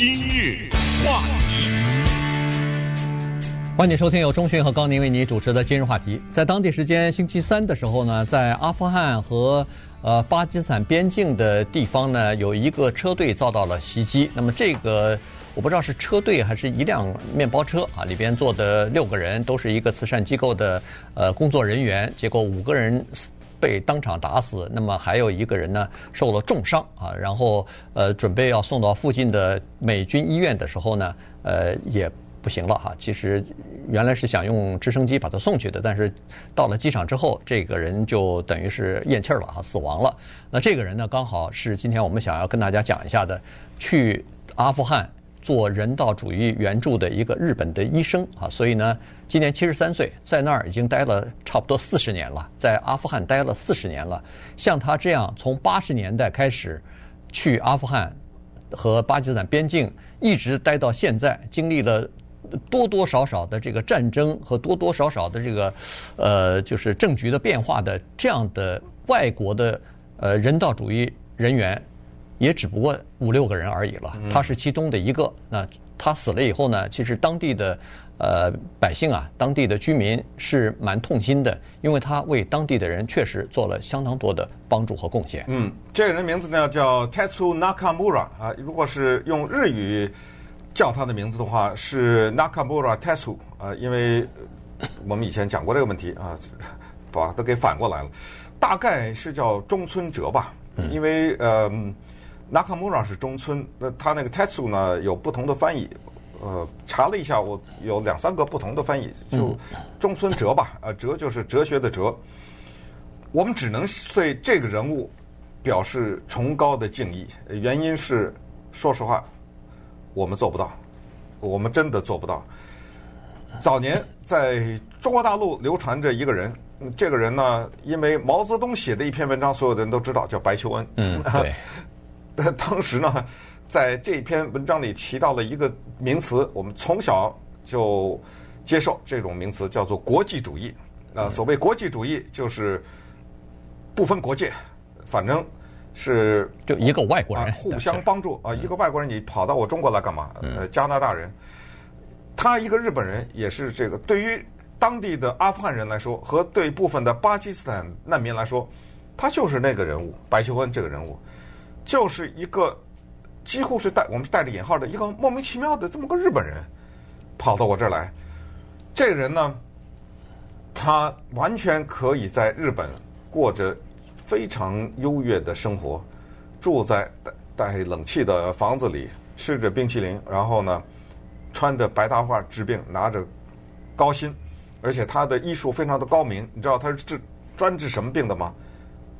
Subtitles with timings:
[0.00, 0.70] 今日
[1.04, 1.68] 话题，
[3.76, 6.18] 欢迎收听由钟讯和高宁为你主持的今日话题。
[6.32, 9.66] 在当地时间星期三的时候呢，在阿富汗和
[10.00, 14.30] 呃巴基斯坦边境的地方呢，有一个车队遭到了袭击。
[14.32, 15.18] 那么这个
[15.54, 20.82] 我不知道是车队还是一辆面包车啊，里边坐的六个人都是一个慈善机构的
[21.12, 23.04] 呃工作人员，结果五个人。
[23.60, 32.10] 被当场打死，那么还有一个人呢受了重伤啊，然后呃准备要送到附近的美军医院的时候呢，呃也
[32.42, 32.94] 不行了哈。
[32.98, 33.44] 其实
[33.88, 36.10] 原来是想用直升机把他送去的，但是
[36.54, 40.16] 到了机场之后，这个人就等于是咽气儿了哈，死亡了。
[40.50, 43.40] 那这个人呢，刚好是今天我们想要跟大家讲一下的，
[43.78, 44.24] 去
[44.56, 45.08] 阿富汗。
[45.42, 54.22] 做人道主义援助的一个日本的医生啊，所以呢，今年七十三岁，在那儿已经待了差不多四十年了，在阿富汗待了四十年了。
[54.56, 56.82] 像他这样从八十年代开始
[57.32, 58.14] 去阿富汗
[58.70, 59.90] 和巴基斯坦边境，
[60.20, 62.08] 一直待到现在，经历了
[62.68, 65.72] 多多少少的这个战争和多多少少的这个
[66.16, 69.80] 呃，就是政局的变化的这样的外国的
[70.18, 71.80] 呃人道主义人员。
[72.40, 75.30] 也只不过五六个人而已了，他是其中的一个。
[75.50, 77.78] 那他死了以后呢，其实当地的
[78.16, 85.44] 呃百姓啊，当地的居民是蛮痛心的，因为他为当地的人确实做了相当多的帮助和贡献。
[85.48, 90.10] 嗯，这个人名字呢叫 Tetsu Nakamura 啊，如果是用日语
[90.72, 94.26] 叫他的名字的话是 Nakamura Tetsu 啊，因为
[95.06, 96.38] 我们以前讲过这个问题啊，
[97.12, 98.08] 把它给反过来了，
[98.58, 100.54] 大概是叫中村哲吧，
[100.90, 101.70] 因为呃。
[102.52, 105.88] Nakamura 是中村，那他那个 Tetsu 呢有不同的翻译，
[106.40, 109.56] 呃，查了一下，我有两三个不同的翻译，就
[110.00, 112.12] 中村哲吧，呃，哲就是哲学的哲。
[113.30, 115.08] 我们只能对这个人物
[115.62, 118.34] 表示崇高的敬意，原因是，
[118.72, 119.22] 说实话，
[120.12, 120.72] 我们做不到，
[121.38, 122.44] 我们真的做不到。
[123.60, 126.52] 早年在中国大陆流传着一个人，
[126.96, 130.86] 这个人呢，因为毛泽东写的一篇文章，所有的人都知道，叫白求恩。
[130.96, 131.48] 嗯，对。
[132.56, 133.24] 当时呢，
[133.68, 138.20] 在这篇文章里提到了一个名词，我们从小就
[138.64, 140.74] 接受这种名词，叫做国际主义。
[141.12, 142.80] 啊，所谓国际主义，就是
[143.96, 144.52] 不分国界，
[145.04, 145.44] 反正
[145.92, 148.54] 是就一个外国人互相帮助啊。
[148.54, 150.30] 一个外国人，你跑到我中国来干嘛？
[150.40, 151.28] 呃，加拿大人，
[152.36, 153.98] 他一个日本人也是这个。
[153.98, 154.40] 对于
[154.78, 158.68] 当地的阿富汗人来说，和对部分的巴基斯坦难民来说，
[159.16, 161.18] 他就是那个人物，白求恩这个人物。
[161.90, 162.78] 就是一个
[163.44, 166.64] 几乎是带我们是带着引号的一个莫名其妙的这么个日本人，
[167.36, 168.08] 跑到我这儿来。
[168.94, 169.54] 这个人呢，
[170.72, 172.88] 他完全可以在日本
[173.28, 173.76] 过着
[174.24, 176.00] 非常优越的生活，
[176.60, 180.80] 住在带带冷气的房子里，吃着冰淇淋，然后呢，
[181.52, 183.20] 穿着白大褂治病，拿着
[183.96, 184.32] 高薪，
[184.80, 186.48] 而且他的医术非常的高明。
[186.54, 187.20] 你知道他是治
[187.56, 188.54] 专治什么病的吗？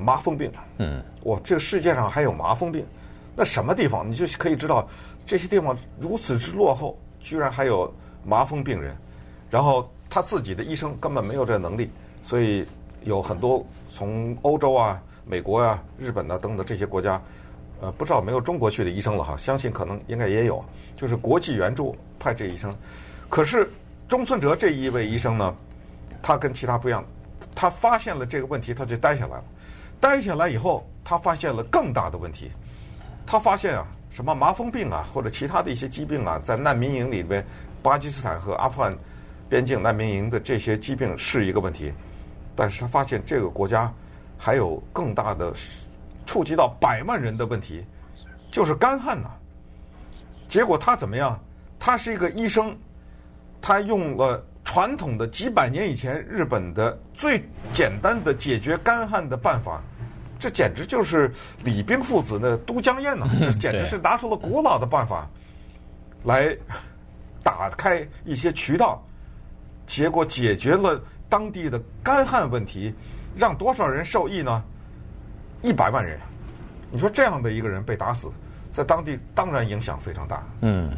[0.01, 2.85] 麻风病，嗯，哇，这个世界上还有麻风病，
[3.37, 4.89] 那什么地方你就可以知道，
[5.27, 7.93] 这些地方如此之落后，居然还有
[8.25, 8.97] 麻风病人。
[9.51, 11.91] 然后他自己的医生根本没有这能力，
[12.23, 12.65] 所以
[13.03, 17.21] 有很多从欧洲啊、美国啊、日本啊等等这些国家，
[17.81, 20.65] 呃，不知道没有中国去的医生了哈，相信可能应该也有，
[20.97, 22.73] 就是国际援助派这医生。
[23.29, 23.69] 可是
[24.09, 25.55] 中村哲这一位医生呢，
[26.23, 27.05] 他跟其他不一样，
[27.55, 29.45] 他发现了这个问题，他就待下来了。
[30.01, 32.51] 待下来以后，他发现了更大的问题。
[33.27, 37.45] 他发现啊，什么麻风病啊，或者其他的一些疾病啊，在难民营里边，
[37.83, 38.93] 巴基斯坦和阿富汗
[39.49, 41.93] 边境难民营的这些疾病是一个问题。
[42.57, 43.93] 但是他发现这个国家
[44.39, 45.53] 还有更大的
[46.27, 47.85] 触及到百万人的问题，
[48.51, 49.31] 就是干旱呐。
[50.49, 51.39] 结果他怎么样？
[51.79, 52.77] 他是一个医生，
[53.61, 54.45] 他用了。
[54.63, 59.83] 传统的几百年以前日本的最简单的解决干旱的办法，
[60.41, 61.31] 这简直就是
[61.63, 63.29] 李冰父子的都江堰呐！
[63.39, 65.29] 这简直是拿出了古老的办法
[66.25, 66.57] 来
[67.43, 69.01] 打开一些渠道，
[69.87, 72.93] 结果解决了当地的干旱问题，
[73.37, 74.65] 让多少人受益呢？
[75.63, 76.19] 一百万人。
[76.91, 78.33] 你说这样的一个人被打死，
[78.73, 80.43] 在当地当然影响非常大。
[80.63, 80.91] 嗯。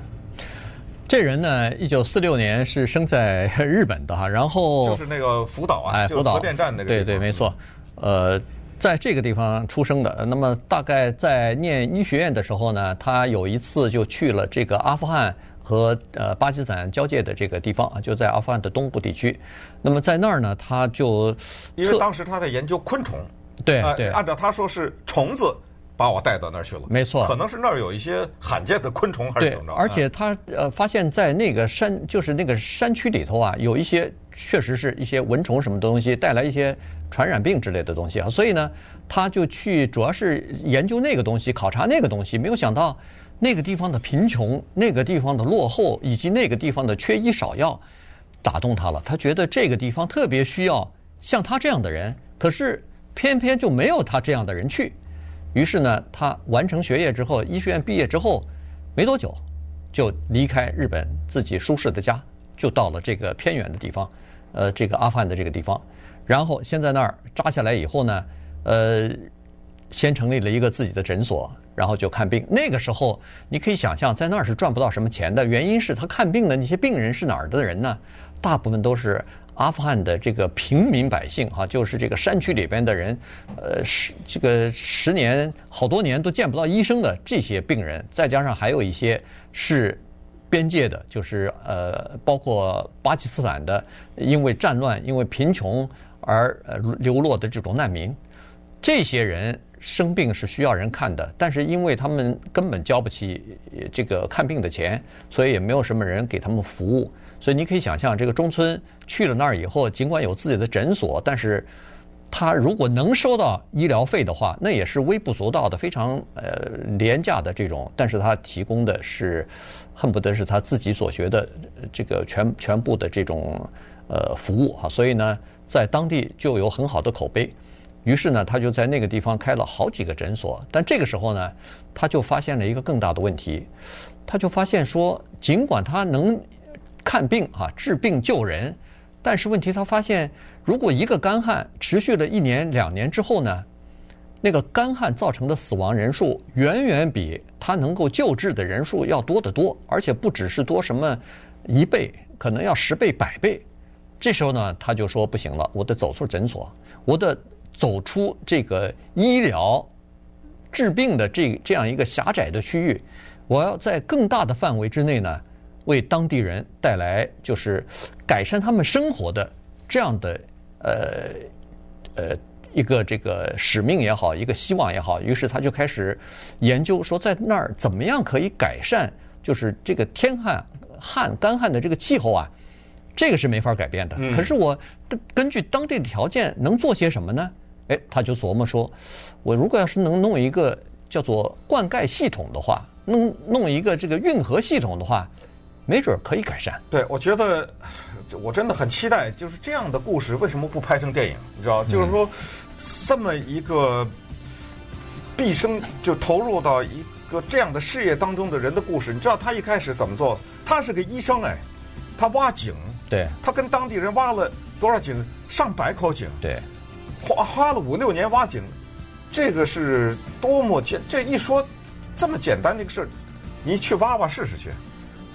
[1.08, 7.52] 这人呢，一九四六年是生在日本的哈，然后就是那个福岛啊，哎，福岛核电站那个对对没错，
[7.96, 8.40] 呃，
[8.82, 10.26] 在这个地方出生的。
[10.28, 15.32] 那么大概在念医学院的时候呢，他有一次就去了这个阿富汗
[15.62, 19.38] 和呃巴基斯坦交界的这个地方啊，就在阿富汗的东部地区。
[19.82, 21.28] 那么在那儿呢，他就
[21.76, 23.16] 因为当时他在研究昆虫，
[23.64, 25.54] 对对，按照他说是虫子。
[26.02, 26.82] 把我带到那儿去了。
[26.90, 29.72] 没错，可能是那儿有一些罕见的昆虫，还是怎么着？
[29.74, 36.76] 而且他呃发现，在那个山，就是那个山区里头啊，有一些确实是一些蚊虫什么东西带来一些
[37.08, 38.68] 传染病之类的东西啊，所以呢，
[39.08, 42.36] 他就去主要是研究那个东西，考察那个东西。
[42.36, 42.98] 没有想到
[43.38, 47.80] 那个地方的贫穷，那个地方的落后，以及那个地方的缺医少药，
[48.42, 49.00] 打动他了。
[49.04, 52.84] 他觉得这个地方特别需要像他这样的人，可是
[53.14, 54.92] 偏偏就没有他这样的人去。
[55.54, 58.42] 于是呢，他完成学业之后，医学院毕业之后，
[58.96, 59.34] 没多久，
[59.92, 62.20] 就离开日本自己舒适的家，
[62.56, 64.10] 就到了这个偏远的地方，
[64.52, 65.80] 呃，这个阿富汗的这个地方，
[66.24, 68.24] 然后先在那儿扎下来以后呢，
[68.64, 69.10] 呃，
[69.90, 72.46] 先成立了一个自己的诊所，然后就看病。
[72.48, 77.98] 那个时候，你可以想象，在那儿是赚不到什么钱的，原因是他看病的那些病人是哪儿的人呢？
[78.40, 79.22] 大部分都是。
[79.54, 83.16] 阿富汗的这个平民百姓哈，就是这个山区里边的人，
[83.56, 89.20] 呃，十这个十年好多年都见不到医生的这些病人，再加上还有一些
[89.52, 90.00] 是
[90.48, 93.84] 边界的，就是呃，包括巴基斯坦的，
[94.16, 95.88] 因为战乱、因为贫穷
[96.20, 98.14] 而呃流落的这种难民，
[98.80, 103.58] 这些人生病是需要人看的，但是因为他们根本交不起
[103.92, 107.12] 这个看病的钱，所以也没有什么人给他们服务。
[107.42, 111.66] 所以你可以想象，这个中村去了那儿以后，尽管有自己的诊所，但是
[112.30, 117.90] 他如果能收到医疗费的话，那也是微不足道的，非常呃廉价的这种。
[117.96, 119.44] 但是他提供的是
[119.92, 121.48] 恨不得是他自己所学的
[121.92, 123.60] 这个全全部的这种
[124.06, 124.88] 呃服务哈。
[124.88, 125.36] 所以呢，
[125.66, 127.52] 在当地就有很好的口碑。
[128.04, 130.64] 于是呢，他就在那个地方开了好几个诊所。
[130.70, 131.50] 但这个时候呢，
[131.92, 133.66] 他就发现了一个更大的问题，
[134.24, 136.40] 他就发现说，尽管他能。
[137.04, 138.74] 看病哈，治病救人，
[139.22, 140.30] 但是问题他发现，
[140.64, 143.64] 如果一个干旱持续了一年两年之后呢，
[144.40, 151.18] 那个干旱造成的死亡人数远远比他能够救治的人数要多得多，而且不只是多什么
[151.66, 153.60] 一倍，可能要十倍百倍。
[154.18, 156.70] 这时候呢，他就说不行了，我得走出诊所，
[157.04, 157.36] 我得
[157.72, 159.84] 走出这个医疗
[160.70, 163.00] 治病的这这样一个狭窄的区域，
[163.48, 165.40] 我要在更大的范围之内呢。
[165.84, 167.84] 为当地人带来就是
[168.26, 169.50] 改善他们生活的
[169.88, 170.40] 这样的
[170.78, 171.28] 呃
[172.14, 172.36] 呃
[172.72, 176.18] 一个这个使命也好，一个希望也好，于是他就开始
[176.60, 179.12] 研究说，在那儿怎么样可以改善，
[179.42, 180.64] 就是这个天旱
[180.98, 182.48] 旱干旱的这个气候啊，
[183.14, 184.16] 这个是没法改变的。
[184.34, 184.78] 可是我
[185.34, 187.50] 根据当地的条件能做些什么呢？
[187.88, 188.90] 哎，他就琢磨说，
[189.42, 190.78] 我如果要是能弄一个
[191.10, 195.28] 叫做灌溉系统的话，弄弄一个这个运河系统的话。
[195.86, 196.80] 没准可以改善。
[196.90, 197.68] 对，我觉得
[198.40, 201.36] 我真的很期待，就是这样的故事为什么不拍成电影？
[201.56, 202.28] 你知道，就是说
[203.06, 204.06] 这么一个
[205.36, 209.12] 毕生就投入到一个这样的事业当中的人的故事。
[209.12, 210.38] 你知道他一开始怎么做？
[210.64, 211.58] 他是个医生哎，
[212.16, 212.74] 他挖井，
[213.10, 214.50] 对，他跟当地人挖了
[214.80, 215.24] 多少井？
[215.48, 216.58] 上百口井，对，
[217.20, 218.62] 花花了五六年挖井，
[219.30, 221.62] 这个是多么简，这一说
[222.16, 223.08] 这么简单的一个事儿，
[223.62, 224.70] 你去挖挖试试去。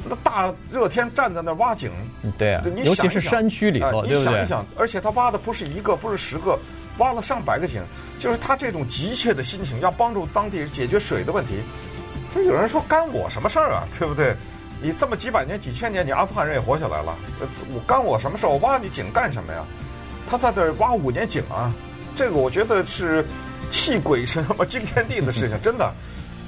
[0.03, 1.91] 那大热天站在那挖井，
[2.37, 4.25] 对啊，尤其是山区里头，对不对？
[4.25, 6.57] 你想一想，而且他挖的不是一个，不是十个，
[6.97, 7.81] 挖了上百个井，
[8.19, 11.61] 就是他这种急切的心情，要帮助当地解决水的问题。
[12.35, 13.83] 就有人说干我什么事儿啊？
[13.97, 14.35] 对不对？
[14.81, 17.15] 你这么几百年、几千年，你阿富汗人也活下来了，
[17.73, 18.49] 我干我什么事儿？
[18.49, 19.63] 我挖你井干什么呀？
[20.29, 21.73] 他在这儿挖五年井啊，
[22.15, 23.25] 这个我觉得是
[23.71, 25.91] 泣鬼神什么惊天地的事情，真的。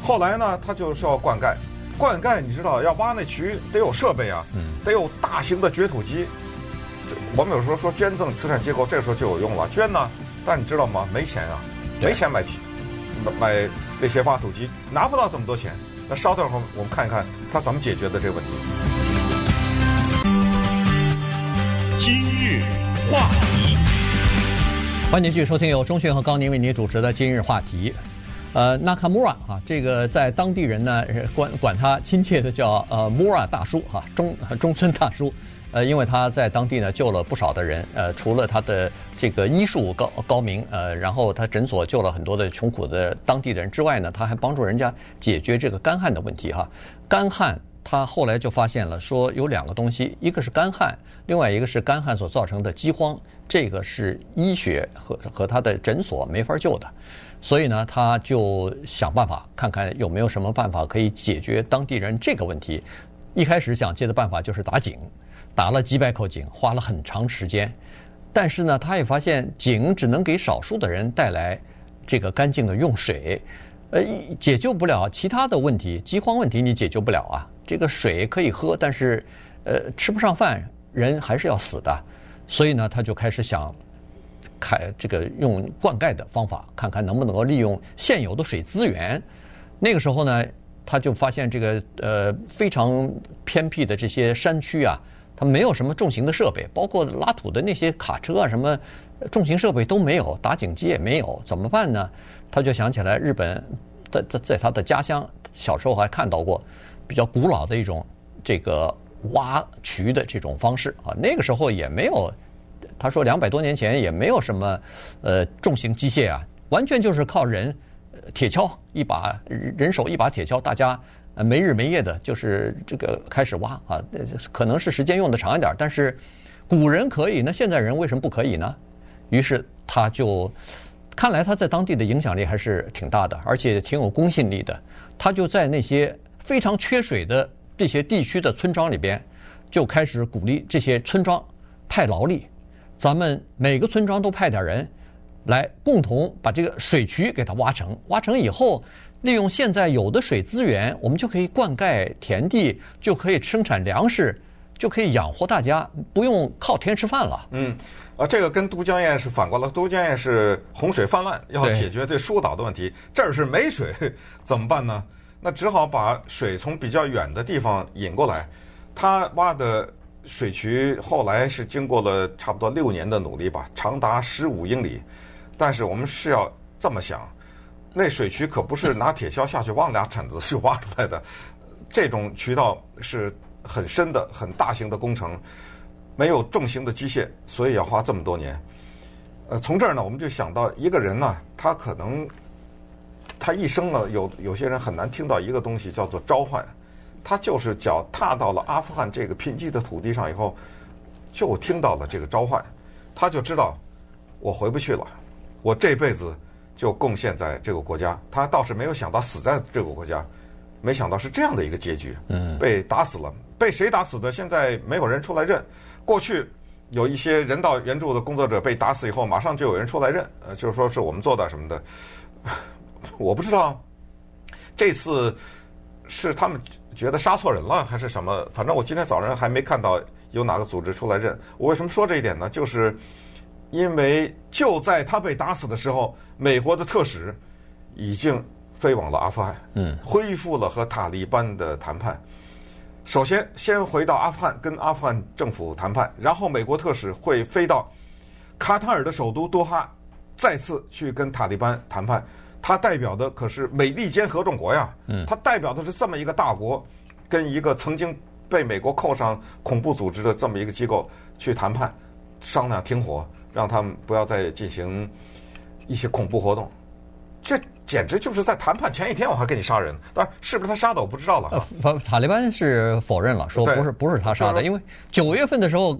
[0.03, 1.55] 后来呢，他就是要灌溉。
[1.99, 4.41] 灌溉，你知道要挖那渠得有设备啊，
[4.85, 6.25] 得有大型的掘土机。
[7.35, 10.09] 我们有时候说捐赠慈善机构，这个时候就有用了，捐呢。
[10.45, 11.05] 但你知道吗？
[11.13, 11.59] 没钱啊，
[12.01, 12.41] 没钱买
[13.37, 15.73] 买这些挖土机，拿不到这么多钱。
[16.07, 18.51] 那稍等会儿，我们看一看他怎么解决的这个问题。
[21.97, 22.63] 今日
[23.11, 23.77] 话题，
[25.11, 27.93] 欢迎继续收听由钟迅和高宁为您主持的今日话题。
[28.53, 35.31] 呃，纳卡穆拉哈，这个在当地人呢管管他亲切的叫呃穆拉大叔哈，中中村大叔，
[35.71, 46.67] 呃，因为他在当地呢救了不少的人，呃，除了他的这个医术高高明，呃，然后他诊所救了很多的穷苦的当地的人之外呢，他还帮助人家解决这个干旱的问题哈。
[47.07, 53.15] 干旱，他后来就发现了说有两个东西，一个是干旱，另外一个是干旱所造成的饥荒，
[53.47, 56.87] 这个是医学和和他的诊所没法救的。
[57.41, 62.83] 所以呢，他就想办法看看有没有什么办法可以解决当地人这个问题。
[63.33, 64.97] 一开始想借的办法就是打井，
[65.55, 67.71] 打了几百口井，花了很长时间。
[68.33, 71.59] 但是呢，他也发现井只能给少数的人带来
[72.05, 73.41] 这个干净的用水。
[73.91, 74.03] 呃，
[74.39, 77.47] 解救不了其他的问题，饥荒问题你解救不了啊。
[77.65, 79.25] 这个水可以喝，但是
[79.63, 82.03] 呃吃不上饭，人还是要死的。
[82.47, 83.73] 所以呢，他就开始想
[84.59, 89.21] 开这个用灌溉的方法，看看能不能够利用现有的水资源。
[89.79, 90.45] 那个时候呢，
[90.85, 93.09] 他就发现这个呃非常
[93.45, 94.99] 偏僻的这些山区啊，
[95.35, 98.77] 它没有什么重型的设备，包括拉土的那些卡车啊，什么
[99.31, 102.09] 重型设备都没有，打井机也没有，怎么办呢？
[102.51, 103.63] 他就想起来，日本
[104.11, 106.61] 在在在他的家乡，小时候还看到过
[107.07, 108.05] 比较古老的一种
[108.43, 108.93] 这个
[109.33, 111.15] 挖渠的这种方式啊。
[111.15, 112.33] 那个时候也没有，
[112.99, 114.79] 他说两百多年前也没有什么
[115.21, 117.73] 呃重型机械啊，完全就是靠人
[118.33, 120.99] 铁锹一把人手一把铁锹，大家
[121.35, 124.03] 没日没夜的，就是这个开始挖啊。
[124.51, 126.15] 可能是时间用的长一点，但是
[126.67, 128.75] 古人可以，那现在人为什么不可以呢？
[129.29, 130.51] 于是他就。
[131.15, 134.79] 看来他在当地的影响力还是挺大的，而且挺有公信力的。
[135.17, 139.21] 他就在那些非常缺水的这些地区的村庄里边，
[139.69, 141.43] 就开始鼓励这些村庄
[141.89, 142.47] 派劳力，
[142.99, 144.85] 咱们每个村庄都派点人
[145.45, 147.97] 来，共同把这个水渠给它挖成。
[148.09, 148.83] 挖成以后，
[149.21, 154.37] 利用现在有的水资源，我们就可以灌溉田地，就可以生产粮食，
[154.77, 157.47] 就可以养活大家，不用靠天吃饭了。
[157.51, 157.73] 嗯。
[158.17, 162.93] 啊，这个跟都江堰是反过来，都江堰是洪水泛滥，要解决对疏导的问题。
[163.13, 163.93] 这儿是没水，
[164.43, 165.01] 怎么办呢？
[165.39, 168.45] 那只好把水从比较远的地方引过来。
[168.93, 169.89] 他挖的
[170.29, 175.01] 水渠后来是经过了差不多六年的努力吧，长达十五英里。
[175.57, 177.27] 但是我们是要这么想，
[177.95, 181.21] 那水渠可不是拿铁锹下去挖俩铲子就挖出来的，
[181.89, 185.35] 这种渠道是很深的、很大型的工程。
[186.15, 188.57] 没有重型的机械，所以要花这么多年。
[189.49, 192.27] 呃，从这儿呢，我们就想到一个人呢，他可能
[193.39, 196.63] 他一生呢，有有些人很难听到一个东西叫做召唤，
[197.23, 200.55] 他就是脚踏到了阿富汗这个贫瘠的土地上以后，
[201.31, 202.63] 就听到了这个召唤，
[203.13, 203.77] 他就知道
[204.39, 205.05] 我回不去了，
[205.61, 206.35] 我这辈子
[206.75, 208.19] 就贡献在这个国家。
[208.31, 210.25] 他倒是没有想到死在这个国家，
[210.81, 214.31] 没想到是这样的一个结局，嗯，被打死了，被谁打死的？
[214.31, 215.63] 现在没有人出来认。
[216.05, 216.49] 过去
[216.89, 221.83] 有一些人道援助的工作者被打死以后，马上就有人出来认，呃，就是说是我们做的什么的，
[223.19, 223.79] 我不知道
[224.75, 225.35] 这次
[226.09, 226.59] 是他们
[226.93, 230.01] 觉得杀错人了还是什么，反正我今天早上还没看到
[230.31, 231.39] 有哪个组织出来认。
[231.57, 232.49] 我为什么说这一点呢？
[232.49, 232.97] 就是
[233.71, 237.33] 因为就在他被打死的时候，美国的特使
[237.95, 238.43] 已经
[238.79, 242.19] 飞往了阿富汗，嗯，恢复了和塔利班的谈判。
[243.05, 247.89] 首先，先回到阿富汗跟阿富汗政府谈判，然后美国特使会飞到
[248.57, 249.89] 卡塔尔的首都多哈，
[250.37, 252.23] 再次去跟塔利班谈判。
[252.61, 256.85] 他代表的可是美利坚合众国呀，嗯，他代表的是这么一个大国，
[257.27, 261.93] 跟一个曾经被美国扣上恐怖组织的这么一个机构去谈判，
[262.39, 265.09] 商量停火，让他们不要再进行
[265.87, 266.69] 一些恐怖活动。
[267.41, 267.59] 这。
[267.89, 271.65] 简直就是在谈判前一天我还给你杀人，当然是不是他杀的我不知道了。
[271.81, 275.99] 呃， 塔利班是否认了，说不是不是他杀的，因为九月份的时候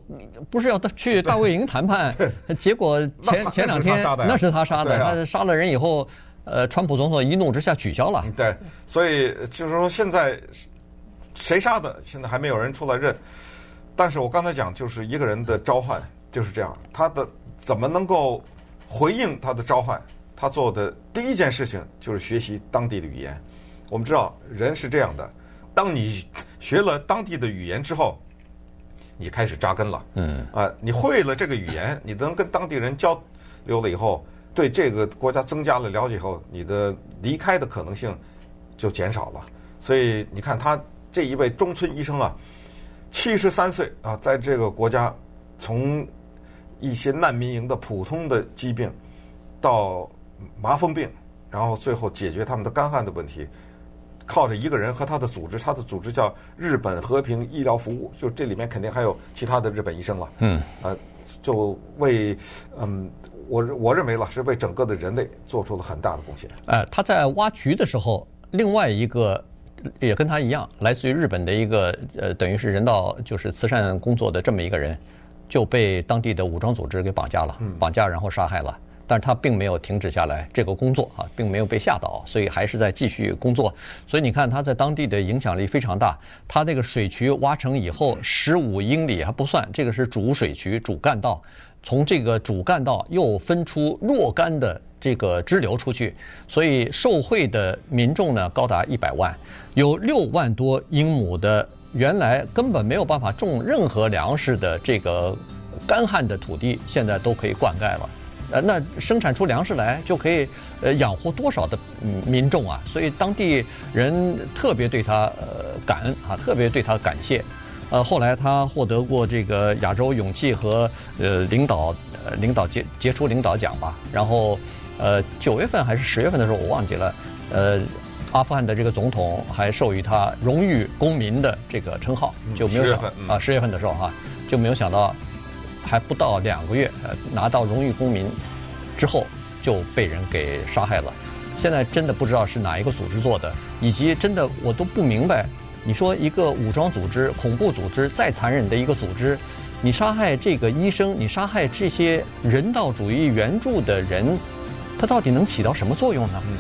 [0.52, 2.16] 不是要去大卫营谈判，
[2.60, 6.08] 结果前前两天那是他杀的，他杀了人以后，
[6.52, 8.26] 呃，川普总统一怒之下取消了。
[8.36, 10.40] 对，所以就是说现在
[11.36, 13.16] 谁杀的，现在还没有人出来认。
[13.96, 16.02] 但是我刚才讲就是一个人的召唤
[16.32, 17.28] 就是这样，他的
[17.58, 18.44] 怎么能够
[18.88, 20.02] 回应他的召唤？
[20.36, 23.38] 他做的第一件事情就是学习当地的语言。
[23.90, 25.30] 我们知道人是这样的，
[25.74, 26.26] 当你
[26.62, 28.18] 学了当地的语言之后，
[29.18, 30.06] 你开始扎根了。
[30.14, 30.48] 嗯。
[30.54, 33.22] 啊，你会了这个语言，你能跟当地人交
[33.66, 38.18] 流了以后，对这个国家增加了了解以后，你的离开的可能性
[38.78, 39.46] 就减少了。
[39.80, 40.80] 所以你看他
[41.12, 42.36] 这一位中村医生啊，
[43.12, 45.14] 七十三岁啊，在这个国家
[45.58, 46.06] 从
[46.80, 48.92] 一些难民营的普通的疾病
[49.62, 50.10] 到
[50.62, 51.10] 麻风病，
[51.50, 53.48] 然后最后解决他们的干旱的问题，
[54.26, 60.30] 靠着一个人和他的组织，他的组织叫日本和平医疗服务，就这里面肯定还有其他的日本医生了。
[60.40, 60.96] 嗯，呃，
[61.42, 62.38] 就为
[62.80, 63.10] 嗯，
[63.48, 66.50] 我我认为了是为整个的人类做出了很大的贡献。
[66.66, 69.44] 呃，他在挖渠的时候，另外一个
[70.00, 74.98] 也跟他一样，来自于日本的一个呃，等于是人道就是慈善工作的这么一个人，
[75.48, 78.78] 就被当地的武装组织给绑架了，绑架然后杀害了。
[79.10, 83.74] 但是他并没有停止下来这个工作啊，并没有被吓倒，所以还是在继续工作。
[84.08, 86.16] 所以你看他在当地的影响力非常大。
[86.48, 91.42] 他那个水渠挖成以后，十五英里还不算，这个是主水渠、主干道。
[91.82, 96.14] 从这个主干道又分出若干的这个支流出去，
[96.48, 99.36] 所以受贿的民众呢高达一百万，
[99.74, 105.36] 有六万多英亩的原来根本没有办法种任何粮食的这个
[105.88, 108.10] 干旱的土地，现在都可以灌溉了。
[108.52, 110.48] 呃，那生产出粮食来就可以
[110.82, 111.78] 呃养活多少的
[112.26, 112.80] 民众啊？
[112.86, 113.64] 所以当地
[113.94, 117.44] 人特别对他呃感恩啊，特别对他感谢。
[117.92, 120.90] 呃，后来他获得过这个亚洲勇气和
[121.20, 123.96] 呃领导呃领导杰杰出领导奖吧。
[124.12, 124.60] 然后
[124.98, 127.14] 呃九月份还是十月份的时候我忘记了。
[127.52, 127.80] 呃，
[128.32, 134.12] 阿富汗的这个总统还授予他荣誉公民的这个称号，就没有想啊十月份的时候哈，
[134.50, 135.16] 就没有想到。
[135.84, 138.30] 还不到两个月，呃，拿到荣誉公民
[138.98, 139.26] 之后
[139.62, 141.14] 就被人给杀害了。
[141.58, 145.46] 现在真的不知道是哪一个组织做的，以及真的我都不明白。
[145.84, 149.38] 你说一个武装组织、恐怖组织再残忍的一个组织，
[149.82, 154.38] 你杀害这个医生，你杀害这些人道主义援助的人，
[155.00, 156.44] 他到底能起到什么作用呢？
[156.48, 156.58] 嗯